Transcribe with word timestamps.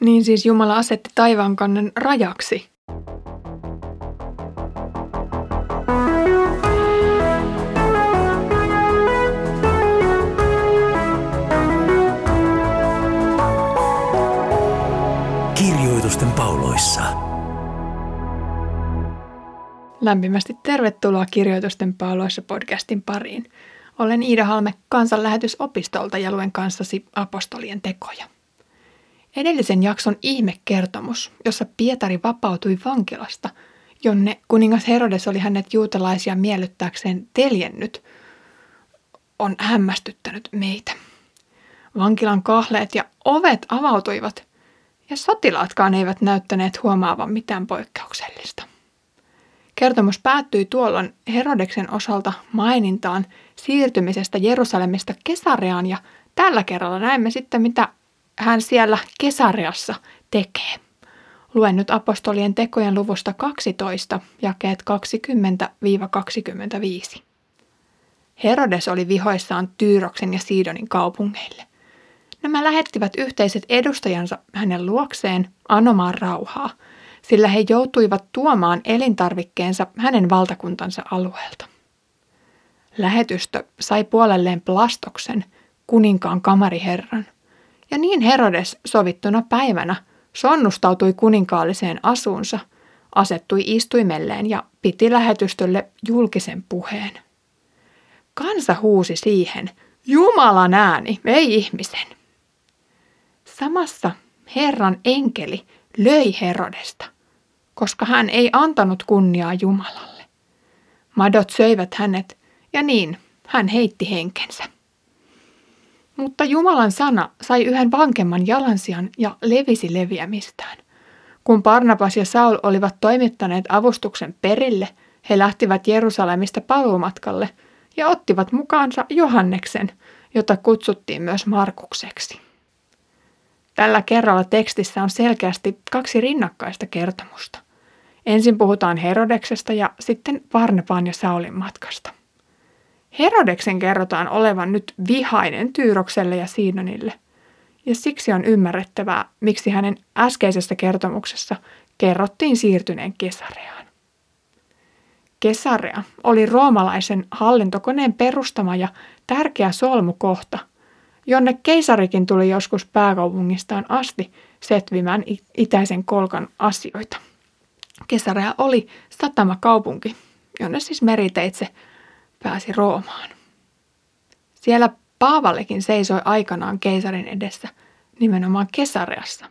Niin 0.00 0.24
siis 0.24 0.46
Jumala 0.46 0.76
asetti 0.76 1.10
taivaankannen 1.14 1.92
rajaksi. 1.96 2.68
Kirjoitusten 15.54 16.32
pauloissa. 16.32 17.02
Lämpimästi 20.00 20.56
tervetuloa 20.62 21.26
Kirjoitusten 21.26 21.94
pauloissa 21.94 22.42
podcastin 22.42 23.02
pariin. 23.02 23.44
Olen 23.98 24.22
Iida 24.22 24.44
Halme 24.44 24.74
kansanlähetysopistolta 24.88 26.18
ja 26.18 26.32
luen 26.32 26.52
kanssasi 26.52 27.04
apostolien 27.14 27.80
tekoja. 27.80 28.37
Edellisen 29.36 29.82
jakson 29.82 30.16
ihmekertomus, 30.22 31.32
jossa 31.44 31.66
Pietari 31.76 32.20
vapautui 32.24 32.78
vankilasta, 32.84 33.50
jonne 34.04 34.40
kuningas 34.48 34.88
Herodes 34.88 35.28
oli 35.28 35.38
hänet 35.38 35.74
juutalaisia 35.74 36.34
miellyttääkseen 36.34 37.28
teljennyt, 37.34 38.02
on 39.38 39.56
hämmästyttänyt 39.58 40.48
meitä. 40.52 40.92
Vankilan 41.98 42.42
kahleet 42.42 42.94
ja 42.94 43.04
ovet 43.24 43.66
avautuivat, 43.68 44.46
ja 45.10 45.16
sotilaatkaan 45.16 45.94
eivät 45.94 46.20
näyttäneet 46.20 46.82
huomaavan 46.82 47.32
mitään 47.32 47.66
poikkeuksellista. 47.66 48.62
Kertomus 49.74 50.18
päättyi 50.18 50.64
tuolloin 50.64 51.14
Herodeksen 51.28 51.90
osalta 51.90 52.32
mainintaan 52.52 53.26
siirtymisestä 53.56 54.38
Jerusalemista 54.38 55.14
Kesareaan 55.24 55.86
ja 55.86 55.98
tällä 56.34 56.64
kerralla 56.64 56.98
näemme 56.98 57.30
sitten, 57.30 57.62
mitä 57.62 57.88
hän 58.38 58.62
siellä 58.62 58.98
Kesareassa 59.20 59.94
tekee. 60.30 60.74
Luen 61.54 61.76
nyt 61.76 61.90
apostolien 61.90 62.54
tekojen 62.54 62.94
luvusta 62.94 63.32
12, 63.32 64.20
jakeet 64.42 64.82
20-25. 67.16 67.22
Herodes 68.44 68.88
oli 68.88 69.08
vihoissaan 69.08 69.68
Tyyroksen 69.78 70.32
ja 70.32 70.38
Siidonin 70.38 70.88
kaupungeille. 70.88 71.64
Nämä 72.42 72.64
lähettivät 72.64 73.12
yhteiset 73.18 73.66
edustajansa 73.68 74.38
hänen 74.54 74.86
luokseen 74.86 75.48
anomaan 75.68 76.14
rauhaa, 76.14 76.70
sillä 77.22 77.48
he 77.48 77.64
joutuivat 77.68 78.24
tuomaan 78.32 78.80
elintarvikkeensa 78.84 79.86
hänen 79.96 80.30
valtakuntansa 80.30 81.02
alueelta. 81.10 81.66
Lähetystö 82.98 83.64
sai 83.80 84.04
puolelleen 84.04 84.60
Plastoksen, 84.60 85.44
kuninkaan 85.86 86.40
kamariherran– 86.40 87.26
ja 87.90 87.98
niin 87.98 88.20
Herodes 88.20 88.78
sovittuna 88.86 89.42
päivänä 89.48 89.96
sonnustautui 90.32 91.12
kuninkaalliseen 91.12 92.00
asuunsa, 92.02 92.58
asettui 93.14 93.62
istuimelleen 93.66 94.50
ja 94.50 94.64
piti 94.82 95.10
lähetystölle 95.10 95.88
julkisen 96.08 96.64
puheen. 96.68 97.10
Kansa 98.34 98.76
huusi 98.82 99.16
siihen, 99.16 99.70
Jumalan 100.06 100.74
ääni, 100.74 101.20
ei 101.24 101.54
ihmisen. 101.54 102.06
Samassa 103.44 104.10
Herran 104.56 105.00
enkeli 105.04 105.66
löi 105.98 106.34
Herodesta, 106.40 107.04
koska 107.74 108.06
hän 108.06 108.30
ei 108.30 108.50
antanut 108.52 109.02
kunniaa 109.02 109.54
Jumalalle. 109.54 110.24
Madot 111.16 111.50
söivät 111.50 111.94
hänet 111.94 112.38
ja 112.72 112.82
niin 112.82 113.18
hän 113.46 113.68
heitti 113.68 114.10
henkensä. 114.10 114.64
Mutta 116.18 116.44
Jumalan 116.44 116.92
sana 116.92 117.30
sai 117.42 117.64
yhden 117.64 117.90
vankemman 117.90 118.46
jalansijan 118.46 119.10
ja 119.18 119.36
levisi 119.42 119.94
leviämistään. 119.94 120.78
Kun 121.44 121.62
Barnabas 121.62 122.16
ja 122.16 122.24
Saul 122.24 122.58
olivat 122.62 122.96
toimittaneet 123.00 123.64
avustuksen 123.68 124.34
perille, 124.42 124.88
he 125.30 125.38
lähtivät 125.38 125.86
Jerusalemista 125.86 126.60
paluumatkalle 126.60 127.50
ja 127.96 128.08
ottivat 128.08 128.52
mukaansa 128.52 129.04
Johanneksen, 129.08 129.92
jota 130.34 130.56
kutsuttiin 130.56 131.22
myös 131.22 131.46
Markukseksi. 131.46 132.40
Tällä 133.74 134.02
kerralla 134.02 134.44
tekstissä 134.44 135.02
on 135.02 135.10
selkeästi 135.10 135.78
kaksi 135.90 136.20
rinnakkaista 136.20 136.86
kertomusta. 136.86 137.58
Ensin 138.26 138.58
puhutaan 138.58 138.96
Herodeksesta 138.96 139.72
ja 139.72 139.90
sitten 140.00 140.40
Barnabaan 140.52 141.06
ja 141.06 141.12
Saulin 141.12 141.54
matkasta. 141.54 142.17
Herodeksen 143.18 143.78
kerrotaan 143.78 144.28
olevan 144.28 144.72
nyt 144.72 144.94
vihainen 145.08 145.72
Tyyrokselle 145.72 146.36
ja 146.36 146.46
Siidonille, 146.46 147.12
ja 147.86 147.94
siksi 147.94 148.32
on 148.32 148.44
ymmärrettävää, 148.44 149.28
miksi 149.40 149.70
hänen 149.70 149.96
äskeisessä 150.18 150.74
kertomuksessa 150.74 151.56
kerrottiin 151.98 152.56
siirtyneen 152.56 153.14
Kesareaan. 153.18 153.86
Kesarea 155.40 156.02
oli 156.24 156.46
roomalaisen 156.46 157.26
hallintokoneen 157.30 158.12
perustama 158.12 158.76
ja 158.76 158.88
tärkeä 159.26 159.72
solmukohta, 159.72 160.58
jonne 161.26 161.58
keisarikin 161.62 162.26
tuli 162.26 162.48
joskus 162.48 162.86
pääkaupungistaan 162.86 163.86
asti 163.88 164.32
setvimään 164.60 165.24
itäisen 165.56 166.04
kolkan 166.04 166.48
asioita. 166.58 167.16
Kesarea 168.08 168.54
oli 168.58 168.88
satamakaupunki, 169.10 170.16
jonne 170.60 170.80
siis 170.80 171.02
meriteitse 171.02 171.68
pääsi 172.42 172.72
Roomaan. 172.72 173.28
Siellä 174.54 174.90
Paavallekin 175.18 175.82
seisoi 175.82 176.20
aikanaan 176.24 176.78
keisarin 176.78 177.28
edessä 177.28 177.68
nimenomaan 178.20 178.68
Kesareassa 178.72 179.46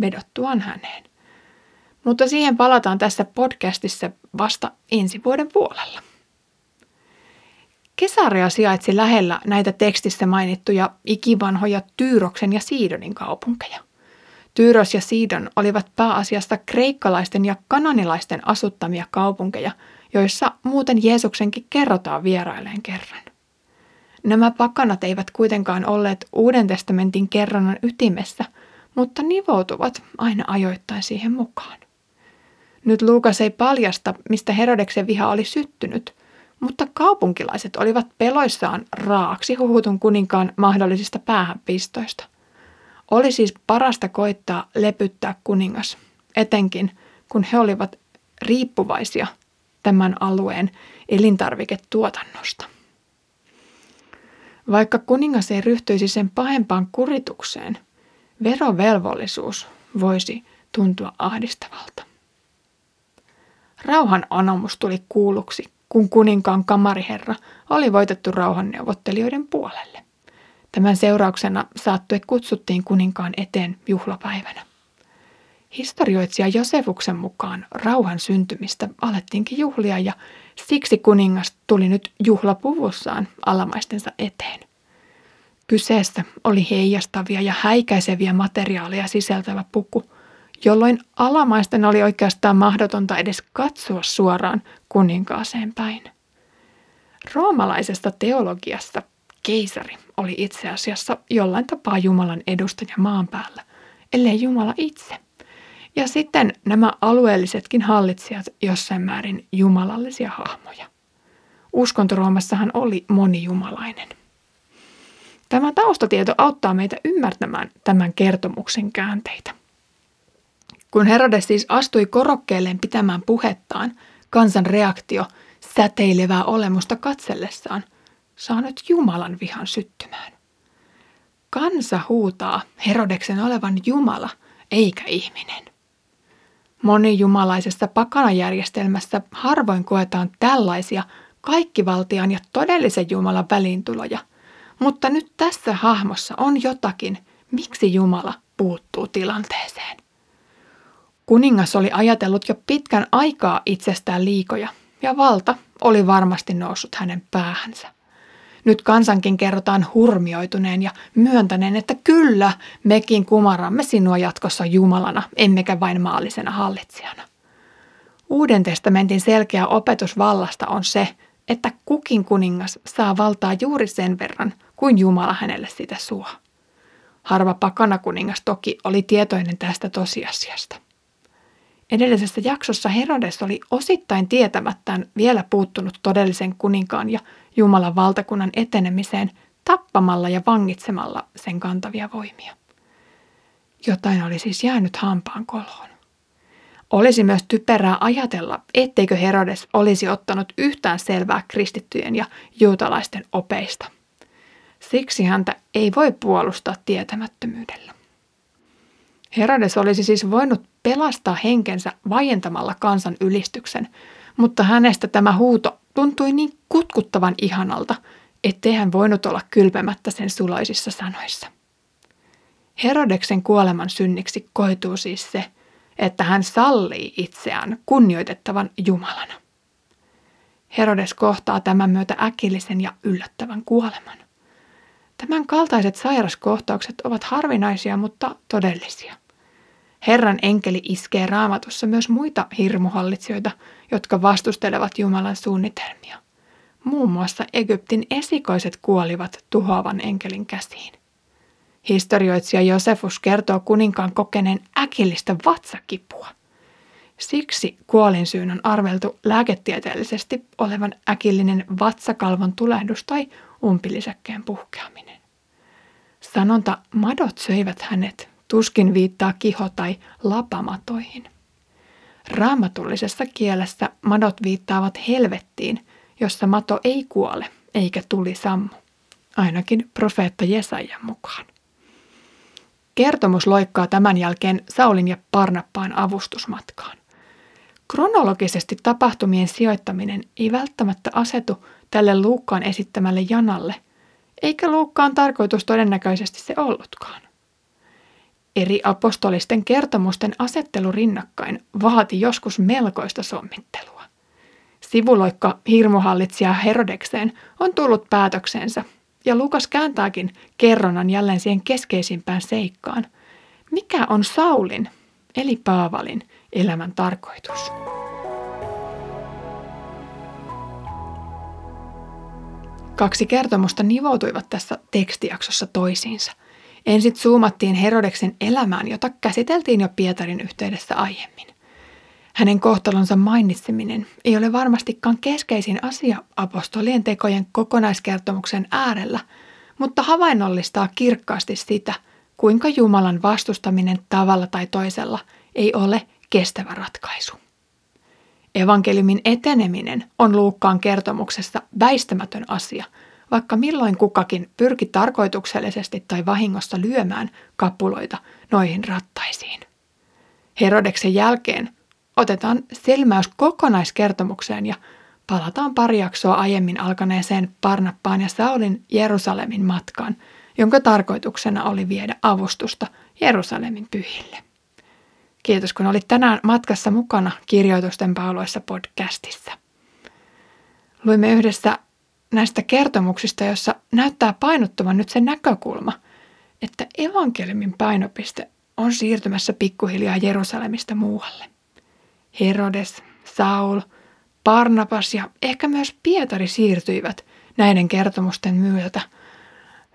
vedottuaan 0.00 0.60
häneen. 0.60 1.04
Mutta 2.04 2.28
siihen 2.28 2.56
palataan 2.56 2.98
tässä 2.98 3.24
podcastissa 3.24 4.10
vasta 4.38 4.72
ensi 4.92 5.20
vuoden 5.24 5.48
puolella. 5.52 6.02
Kesarea 7.96 8.50
sijaitsi 8.50 8.96
lähellä 8.96 9.40
näitä 9.46 9.72
tekstissä 9.72 10.26
mainittuja 10.26 10.90
ikivanhoja 11.04 11.82
Tyyroksen 11.96 12.52
ja 12.52 12.60
Siidonin 12.60 13.14
kaupunkeja. 13.14 13.80
Tyyros 14.54 14.94
ja 14.94 15.00
Siidon 15.00 15.50
olivat 15.56 15.92
pääasiassa 15.96 16.56
kreikkalaisten 16.56 17.44
ja 17.44 17.56
kananilaisten 17.68 18.48
asuttamia 18.48 19.06
kaupunkeja– 19.10 19.72
joissa 20.14 20.52
muuten 20.62 21.04
Jeesuksenkin 21.04 21.66
kerrotaan 21.70 22.22
vieraileen 22.22 22.82
kerran. 22.82 23.22
Nämä 24.24 24.50
pakanat 24.50 25.04
eivät 25.04 25.30
kuitenkaan 25.30 25.86
olleet 25.86 26.26
Uuden 26.32 26.66
testamentin 26.66 27.28
kerronnan 27.28 27.76
ytimessä, 27.82 28.44
mutta 28.94 29.22
nivoutuvat 29.22 30.02
aina 30.18 30.44
ajoittain 30.46 31.02
siihen 31.02 31.32
mukaan. 31.32 31.78
Nyt 32.84 33.02
Luukas 33.02 33.40
ei 33.40 33.50
paljasta, 33.50 34.14
mistä 34.30 34.52
Herodeksen 34.52 35.06
viha 35.06 35.30
oli 35.30 35.44
syttynyt, 35.44 36.14
mutta 36.60 36.86
kaupunkilaiset 36.94 37.76
olivat 37.76 38.06
peloissaan 38.18 38.84
raaksi 38.92 39.54
huhutun 39.54 40.00
kuninkaan 40.00 40.52
mahdollisista 40.56 41.18
päähänpistoista. 41.18 42.24
Oli 43.10 43.32
siis 43.32 43.54
parasta 43.66 44.08
koittaa 44.08 44.68
lepyttää 44.74 45.34
kuningas, 45.44 45.98
etenkin 46.36 46.90
kun 47.28 47.42
he 47.42 47.58
olivat 47.58 47.98
riippuvaisia 48.42 49.26
tämän 49.88 50.16
alueen 50.20 50.70
elintarviketuotannosta. 51.08 52.66
Vaikka 54.70 54.98
kuningas 54.98 55.50
ei 55.50 55.60
ryhtyisi 55.60 56.08
sen 56.08 56.30
pahempaan 56.30 56.88
kuritukseen, 56.92 57.78
verovelvollisuus 58.42 59.66
voisi 60.00 60.44
tuntua 60.72 61.12
ahdistavalta. 61.18 62.02
Rauhan 63.84 64.26
anomus 64.30 64.76
tuli 64.76 65.02
kuulluksi, 65.08 65.64
kun 65.88 66.08
kuninkaan 66.08 66.64
kamariherra 66.64 67.34
oli 67.70 67.92
voitettu 67.92 68.30
rauhanneuvottelijoiden 68.30 69.46
puolelle. 69.46 70.04
Tämän 70.72 70.96
seurauksena 70.96 71.64
saattue 71.76 72.20
kutsuttiin 72.26 72.84
kuninkaan 72.84 73.32
eteen 73.36 73.76
juhlapäivänä. 73.86 74.67
Historioitsija 75.76 76.48
Josefuksen 76.48 77.16
mukaan 77.16 77.66
rauhan 77.70 78.18
syntymistä 78.18 78.88
alettiinkin 79.02 79.58
juhlia 79.58 79.98
ja 79.98 80.12
siksi 80.66 80.98
kuningas 80.98 81.56
tuli 81.66 81.88
nyt 81.88 82.12
juhlapuvussaan 82.24 83.28
alamaistensa 83.46 84.12
eteen. 84.18 84.60
Kyseessä 85.66 86.24
oli 86.44 86.66
heijastavia 86.70 87.40
ja 87.40 87.54
häikäiseviä 87.60 88.32
materiaaleja 88.32 89.08
sisältävä 89.08 89.64
puku, 89.72 90.10
jolloin 90.64 90.98
alamaisten 91.16 91.84
oli 91.84 92.02
oikeastaan 92.02 92.56
mahdotonta 92.56 93.16
edes 93.16 93.42
katsoa 93.52 94.02
suoraan 94.02 94.62
kuninkaaseen 94.88 95.74
päin. 95.74 96.02
Roomalaisesta 97.34 98.10
teologiasta 98.10 99.02
keisari 99.42 99.96
oli 100.16 100.34
itse 100.38 100.68
asiassa 100.68 101.16
jollain 101.30 101.66
tapaa 101.66 101.98
Jumalan 101.98 102.42
edustaja 102.46 102.94
maan 102.98 103.28
päällä, 103.28 103.62
ellei 104.12 104.42
Jumala 104.42 104.74
itse– 104.76 105.14
ja 105.98 106.08
sitten 106.08 106.52
nämä 106.64 106.92
alueellisetkin 107.00 107.82
hallitsijat 107.82 108.46
jossain 108.62 109.02
määrin 109.02 109.46
jumalallisia 109.52 110.30
hahmoja. 110.30 110.86
Uskontoroomassahan 111.72 112.70
oli 112.74 113.04
monijumalainen. 113.08 114.08
Tämä 115.48 115.72
taustatieto 115.72 116.34
auttaa 116.38 116.74
meitä 116.74 116.96
ymmärtämään 117.04 117.70
tämän 117.84 118.12
kertomuksen 118.12 118.92
käänteitä. 118.92 119.54
Kun 120.90 121.06
Herodes 121.06 121.46
siis 121.46 121.66
astui 121.68 122.06
korokkeelleen 122.06 122.78
pitämään 122.78 123.22
puhettaan, 123.22 123.92
kansan 124.30 124.66
reaktio 124.66 125.24
säteilevää 125.76 126.44
olemusta 126.44 126.96
katsellessaan 126.96 127.84
saa 128.36 128.60
nyt 128.60 128.82
Jumalan 128.88 129.36
vihan 129.40 129.66
syttymään. 129.66 130.32
Kansa 131.50 132.00
huutaa 132.08 132.62
Herodeksen 132.86 133.40
olevan 133.44 133.74
Jumala 133.86 134.28
eikä 134.70 135.04
ihminen. 135.06 135.77
Monijumalaisessa 136.82 137.88
pakanajärjestelmässä 137.88 139.20
harvoin 139.32 139.84
koetaan 139.84 140.30
tällaisia 140.38 141.02
kaikkivaltian 141.40 142.30
ja 142.30 142.38
todellisen 142.52 143.06
Jumalan 143.10 143.46
väliintuloja, 143.50 144.18
mutta 144.78 145.10
nyt 145.10 145.32
tässä 145.36 145.72
hahmossa 145.72 146.34
on 146.36 146.62
jotakin, 146.62 147.18
miksi 147.50 147.94
Jumala 147.94 148.34
puuttuu 148.56 149.06
tilanteeseen. 149.06 149.96
Kuningas 151.26 151.76
oli 151.76 151.90
ajatellut 151.92 152.48
jo 152.48 152.54
pitkän 152.66 153.06
aikaa 153.12 153.60
itsestään 153.66 154.24
liikoja, 154.24 154.68
ja 155.02 155.16
valta 155.16 155.54
oli 155.82 156.06
varmasti 156.06 156.54
noussut 156.54 156.94
hänen 156.94 157.22
päähänsä. 157.30 157.97
Nyt 158.68 158.82
kansankin 158.82 159.36
kerrotaan 159.36 159.86
hurmioituneen 159.94 160.82
ja 160.82 160.90
myöntäneen, 161.14 161.76
että 161.76 161.94
kyllä, 162.04 162.52
mekin 162.84 163.26
kumaramme 163.26 163.82
sinua 163.82 164.18
jatkossa 164.18 164.66
Jumalana, 164.66 165.22
emmekä 165.36 165.80
vain 165.80 166.00
maallisena 166.00 166.50
hallitsijana. 166.50 167.22
Uuden 168.30 168.62
testamentin 168.62 169.20
selkeä 169.20 169.66
opetus 169.66 170.18
vallasta 170.18 170.66
on 170.66 170.84
se, 170.84 171.08
että 171.48 171.72
kukin 171.84 172.24
kuningas 172.24 172.78
saa 172.86 173.16
valtaa 173.16 173.56
juuri 173.60 173.86
sen 173.86 174.18
verran, 174.18 174.54
kuin 174.76 174.98
Jumala 174.98 175.36
hänelle 175.40 175.68
sitä 175.70 175.96
suo. 175.98 176.26
Harva 177.22 177.54
pakanakuningas 177.54 178.42
toki 178.44 178.78
oli 178.84 179.02
tietoinen 179.02 179.58
tästä 179.58 179.90
tosiasiasta. 179.90 180.76
Edellisessä 181.92 182.40
jaksossa 182.44 182.88
Herodes 182.88 183.42
oli 183.42 183.60
osittain 183.70 184.28
tietämättään 184.28 185.06
vielä 185.16 185.44
puuttunut 185.50 185.98
todellisen 186.02 186.54
kuninkaan 186.58 187.10
ja 187.10 187.20
Jumalan 187.56 187.96
valtakunnan 187.96 188.50
etenemiseen 188.56 189.30
tappamalla 189.64 190.28
ja 190.28 190.42
vangitsemalla 190.46 191.26
sen 191.36 191.60
kantavia 191.60 192.08
voimia. 192.14 192.56
Jotain 193.86 194.22
oli 194.22 194.38
siis 194.38 194.64
jäänyt 194.64 194.96
hampaan 194.96 195.46
koloon. 195.46 195.88
Olisi 196.90 197.24
myös 197.24 197.44
typerää 197.48 197.96
ajatella, 198.00 198.60
etteikö 198.74 199.16
Herodes 199.16 199.68
olisi 199.72 200.08
ottanut 200.08 200.52
yhtään 200.58 200.98
selvää 200.98 201.42
kristittyjen 201.48 202.16
ja 202.16 202.24
juutalaisten 202.60 203.24
opeista. 203.32 203.90
Siksi 204.80 205.24
häntä 205.24 205.56
ei 205.74 205.92
voi 205.96 206.12
puolustaa 206.20 206.74
tietämättömyydellä. 206.84 207.97
Herodes 209.36 209.76
olisi 209.76 210.02
siis 210.04 210.30
voinut 210.30 210.62
pelastaa 210.82 211.36
henkensä 211.44 211.92
vaientamalla 212.08 212.74
kansan 212.80 213.16
ylistyksen, 213.20 213.88
mutta 214.36 214.62
hänestä 214.62 215.08
tämä 215.08 215.36
huuto 215.36 215.78
tuntui 215.94 216.32
niin 216.32 216.58
kutkuttavan 216.68 217.34
ihanalta, 217.42 217.94
ettei 218.44 218.74
hän 218.74 218.92
voinut 218.92 219.26
olla 219.26 219.40
kylpemättä 219.50 220.10
sen 220.10 220.30
suloisissa 220.30 220.90
sanoissa. 220.90 221.46
Herodeksen 222.84 223.42
kuoleman 223.42 223.90
synniksi 223.90 224.48
koituu 224.52 224.96
siis 224.96 225.32
se, 225.32 225.44
että 225.98 226.24
hän 226.24 226.42
sallii 226.42 227.14
itseään 227.16 227.78
kunnioitettavan 227.86 228.70
Jumalana. 228.86 229.34
Herodes 230.78 231.14
kohtaa 231.14 231.60
tämän 231.60 231.90
myötä 231.90 232.16
äkillisen 232.22 232.80
ja 232.80 232.92
yllättävän 233.02 233.62
kuoleman. 233.64 234.27
Tämän 235.26 235.46
kaltaiset 235.46 235.96
sairaskohtaukset 235.96 236.94
ovat 237.04 237.24
harvinaisia, 237.24 237.96
mutta 237.96 238.36
todellisia. 238.48 239.14
Herran 240.06 240.38
enkeli 240.42 240.80
iskee 240.82 241.26
raamatussa 241.26 241.86
myös 241.86 242.08
muita 242.08 242.46
hirmuhallitsijoita, 242.58 243.50
jotka 243.90 244.22
vastustelevat 244.22 244.98
Jumalan 244.98 245.36
suunnitelmia. 245.36 246.18
Muun 246.84 247.10
muassa 247.10 247.44
Egyptin 247.52 248.06
esikoiset 248.10 248.78
kuolivat 248.82 249.44
tuhoavan 249.50 250.00
enkelin 250.00 250.46
käsiin. 250.46 250.92
Historioitsija 251.88 252.62
Josefus 252.62 253.18
kertoo 253.18 253.60
kuninkaan 253.60 254.12
kokeneen 254.12 254.60
äkillistä 254.78 255.36
vatsakipua. 255.44 256.28
Siksi 257.18 257.78
kuolinsyyn 257.86 258.50
on 258.50 258.60
arveltu 258.62 259.18
lääketieteellisesti 259.24 260.44
olevan 260.58 260.94
äkillinen 261.10 261.64
vatsakalvon 261.80 262.52
tulehdus 262.52 263.04
tai 263.04 263.28
umpilisäkkeen 263.64 264.44
puhkeaminen. 264.44 265.18
Sanonta 266.20 266.78
madot 266.94 267.38
söivät 267.38 267.82
hänet 267.82 268.28
tuskin 268.48 268.94
viittaa 268.94 269.32
kiho- 269.38 269.70
tai 269.76 269.96
lapamatoihin. 270.22 271.30
Raamatullisessa 272.30 273.26
kielessä 273.26 273.90
madot 274.02 274.42
viittaavat 274.42 275.08
helvettiin, 275.08 275.86
jossa 276.20 276.46
mato 276.46 276.80
ei 276.84 277.06
kuole 277.08 277.50
eikä 277.74 278.02
tuli 278.08 278.34
sammu, 278.34 278.68
ainakin 279.36 279.90
profeetta 279.94 280.44
Jesajan 280.44 281.00
mukaan. 281.04 281.46
Kertomus 282.94 283.46
loikkaa 283.46 283.86
tämän 283.86 284.16
jälkeen 284.16 284.64
Saulin 284.68 285.08
ja 285.08 285.16
Parnappaan 285.32 285.92
avustusmatkaan. 285.92 286.98
Kronologisesti 287.92 288.76
tapahtumien 288.82 289.48
sijoittaminen 289.48 290.22
ei 290.36 290.52
välttämättä 290.52 291.10
asetu 291.14 291.64
tälle 291.90 292.20
Luukkaan 292.20 292.62
esittämälle 292.62 293.20
janalle, 293.30 293.74
eikä 294.42 294.70
Luukkaan 294.70 295.14
tarkoitus 295.14 295.64
todennäköisesti 295.64 296.40
se 296.40 296.54
ollutkaan. 296.56 297.22
Eri 298.56 298.80
apostolisten 298.84 299.64
kertomusten 299.64 300.34
asettelu 300.38 300.92
rinnakkain 300.92 301.64
vaati 301.82 302.20
joskus 302.20 302.58
melkoista 302.58 303.22
sommittelua. 303.22 304.02
Sivuloikka 304.80 305.58
hirmuhallitsija 305.68 306.52
Herodekseen 306.52 307.32
on 307.60 307.74
tullut 307.74 308.06
päätöksensä 308.10 308.84
ja 309.24 309.36
Lukas 309.36 309.66
kääntääkin 309.66 310.32
kerronnan 310.58 311.10
jälleen 311.10 311.40
siihen 311.40 311.62
keskeisimpään 311.62 312.40
seikkaan. 312.40 313.06
Mikä 313.70 314.06
on 314.08 314.24
Saulin, 314.24 314.88
eli 315.36 315.60
Paavalin, 315.64 316.22
elämän 316.52 316.92
tarkoitus? 316.94 317.72
Kaksi 322.96 323.26
kertomusta 323.26 323.82
nivoutuivat 323.82 324.46
tässä 324.50 324.78
tekstijaksossa 324.90 325.66
toisiinsa. 325.66 326.32
Ensin 326.86 327.16
zoomattiin 327.16 327.74
Herodeksen 327.74 328.36
elämään, 328.40 328.88
jota 328.88 329.10
käsiteltiin 329.20 329.80
jo 329.80 329.88
Pietarin 329.96 330.40
yhteydessä 330.40 330.94
aiemmin. 330.96 331.46
Hänen 332.34 332.60
kohtalonsa 332.60 333.16
mainitseminen 333.16 334.06
ei 334.24 334.36
ole 334.36 334.52
varmastikaan 334.52 335.18
keskeisin 335.20 335.78
asia 335.82 336.22
apostolien 336.36 337.04
tekojen 337.04 337.46
kokonaiskertomuksen 337.52 338.68
äärellä, 338.70 339.20
mutta 339.78 340.02
havainnollistaa 340.02 340.88
kirkkaasti 340.94 341.56
sitä, 341.56 341.94
kuinka 342.36 342.68
Jumalan 342.68 343.22
vastustaminen 343.22 343.98
tavalla 344.08 344.46
tai 344.46 344.66
toisella 344.66 345.18
ei 345.54 345.74
ole 345.74 346.06
kestävä 346.30 346.74
ratkaisu. 346.74 347.36
Evankeliumin 348.54 349.20
eteneminen 349.24 350.04
on 350.18 350.36
Luukkaan 350.36 350.80
kertomuksessa 350.80 351.62
väistämätön 351.80 352.44
asia, 352.48 352.84
vaikka 353.30 353.56
milloin 353.56 353.96
kukakin 353.96 354.50
pyrki 354.56 354.86
tarkoituksellisesti 354.86 356.04
tai 356.08 356.26
vahingossa 356.26 356.80
lyömään 356.80 357.30
kapuloita 357.56 358.18
noihin 358.52 358.84
rattaisiin. 358.84 359.60
Herodeksen 360.60 361.14
jälkeen 361.14 361.68
otetaan 362.16 362.62
silmäys 362.72 363.28
kokonaiskertomukseen 363.36 364.66
ja 364.66 364.74
palataan 365.26 365.74
pari 365.74 365.98
jaksoa 365.98 366.34
aiemmin 366.34 366.80
alkaneeseen 366.80 367.56
Parnappaan 367.60 368.20
ja 368.20 368.28
Saulin 368.28 368.84
Jerusalemin 368.88 369.64
matkaan, 369.64 370.16
jonka 370.58 370.80
tarkoituksena 370.80 371.64
oli 371.64 371.88
viedä 371.88 372.16
avustusta 372.22 372.86
Jerusalemin 373.20 373.86
pyhille. 373.90 374.47
Kiitos 375.48 375.72
kun 375.72 375.86
olit 375.86 376.08
tänään 376.08 376.40
matkassa 376.42 376.90
mukana 376.90 377.30
Kirjoitusten 377.46 378.14
pauloissa 378.14 378.60
podcastissa. 378.60 379.52
Luimme 381.04 381.32
yhdessä 381.32 381.78
näistä 382.32 382.62
kertomuksista, 382.62 383.44
jossa 383.44 383.74
näyttää 383.92 384.34
painottuvan 384.40 384.96
nyt 384.96 385.08
se 385.08 385.20
näkökulma, 385.20 385.92
että 386.62 386.86
evankeliumin 386.98 387.74
painopiste 387.78 388.48
on 388.76 388.92
siirtymässä 388.92 389.52
pikkuhiljaa 389.52 390.16
Jerusalemista 390.16 390.94
muualle. 390.94 391.44
Herodes, 392.40 393.02
Saul, 393.24 393.80
Barnabas 394.44 395.14
ja 395.14 395.30
ehkä 395.42 395.68
myös 395.68 395.96
Pietari 396.02 396.46
siirtyivät 396.46 397.24
näiden 397.56 397.88
kertomusten 397.88 398.54
myötä 398.54 399.00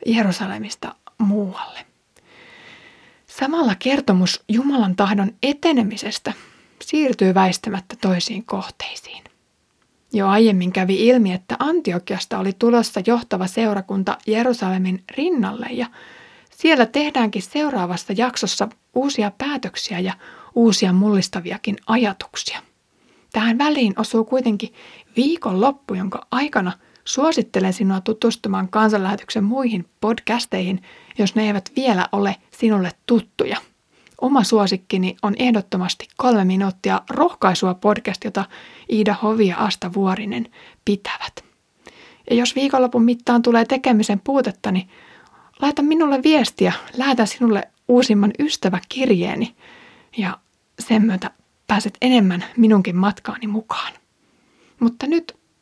Jerusalemista 0.06 0.96
muualle. 1.18 1.93
Samalla 3.40 3.76
kertomus 3.80 4.44
Jumalan 4.50 4.96
tahdon 4.96 5.32
etenemisestä 5.44 6.34
siirtyy 6.82 7.34
väistämättä 7.34 7.96
toisiin 8.02 8.46
kohteisiin. 8.46 9.24
Jo 10.14 10.28
aiemmin 10.28 10.72
kävi 10.72 11.08
ilmi, 11.08 11.34
että 11.34 11.56
Antiokiasta 11.60 12.40
oli 12.40 12.54
tulossa 12.60 13.02
johtava 13.08 13.48
seurakunta 13.48 14.18
Jerusalemin 14.28 15.04
rinnalle 15.18 15.68
ja 15.72 15.88
siellä 16.58 16.86
tehdäänkin 16.86 17.42
seuraavassa 17.42 18.14
jaksossa 18.18 18.70
uusia 18.96 19.32
päätöksiä 19.38 20.00
ja 20.00 20.14
uusia 20.56 20.94
mullistaviakin 20.94 21.78
ajatuksia. 21.88 22.60
Tähän 23.32 23.58
väliin 23.58 23.94
osuu 23.98 24.24
kuitenkin 24.26 24.74
viikonloppu, 25.16 25.94
jonka 25.94 26.28
aikana 26.32 26.72
suosittelen 27.06 27.74
sinua 27.74 28.02
tutustumaan 28.02 28.70
kansanlähetyksen 28.70 29.44
muihin 29.44 29.86
podcasteihin, 30.02 30.82
jos 31.18 31.36
ne 31.36 31.48
eivät 31.48 31.72
vielä 31.76 32.08
ole 32.12 32.36
sinulle 32.52 32.92
tuttuja. 33.06 33.58
Oma 34.22 34.44
suosikkini 34.44 35.16
on 35.22 35.34
ehdottomasti 35.40 36.08
kolme 36.18 36.46
minuuttia 36.46 37.02
rohkaisua 37.10 37.74
podcast, 37.74 38.24
jota 38.24 38.46
Iida 38.92 39.16
Hovi 39.24 39.48
ja 39.48 39.58
Asta 39.58 39.94
Vuorinen 39.94 40.52
pitävät. 40.86 41.44
Ja 42.30 42.36
jos 42.36 42.56
viikonlopun 42.56 43.04
mittaan 43.04 43.42
tulee 43.42 43.66
tekemisen 43.66 44.20
puutetta, 44.20 44.72
niin 44.72 44.90
laita 45.62 45.82
minulle 45.82 46.24
viestiä, 46.24 46.74
lähetä 46.98 47.26
sinulle 47.26 47.68
uusimman 47.88 48.32
ystäväkirjeeni 48.40 49.56
ja 50.18 50.38
sen 50.80 51.06
myötä 51.06 51.32
pääset 51.68 51.98
enemmän 52.02 52.46
minunkin 52.58 52.96
matkaani 52.96 53.48
mukaan. 53.48 53.94
Mutta 54.80 55.08
nyt 55.08 55.36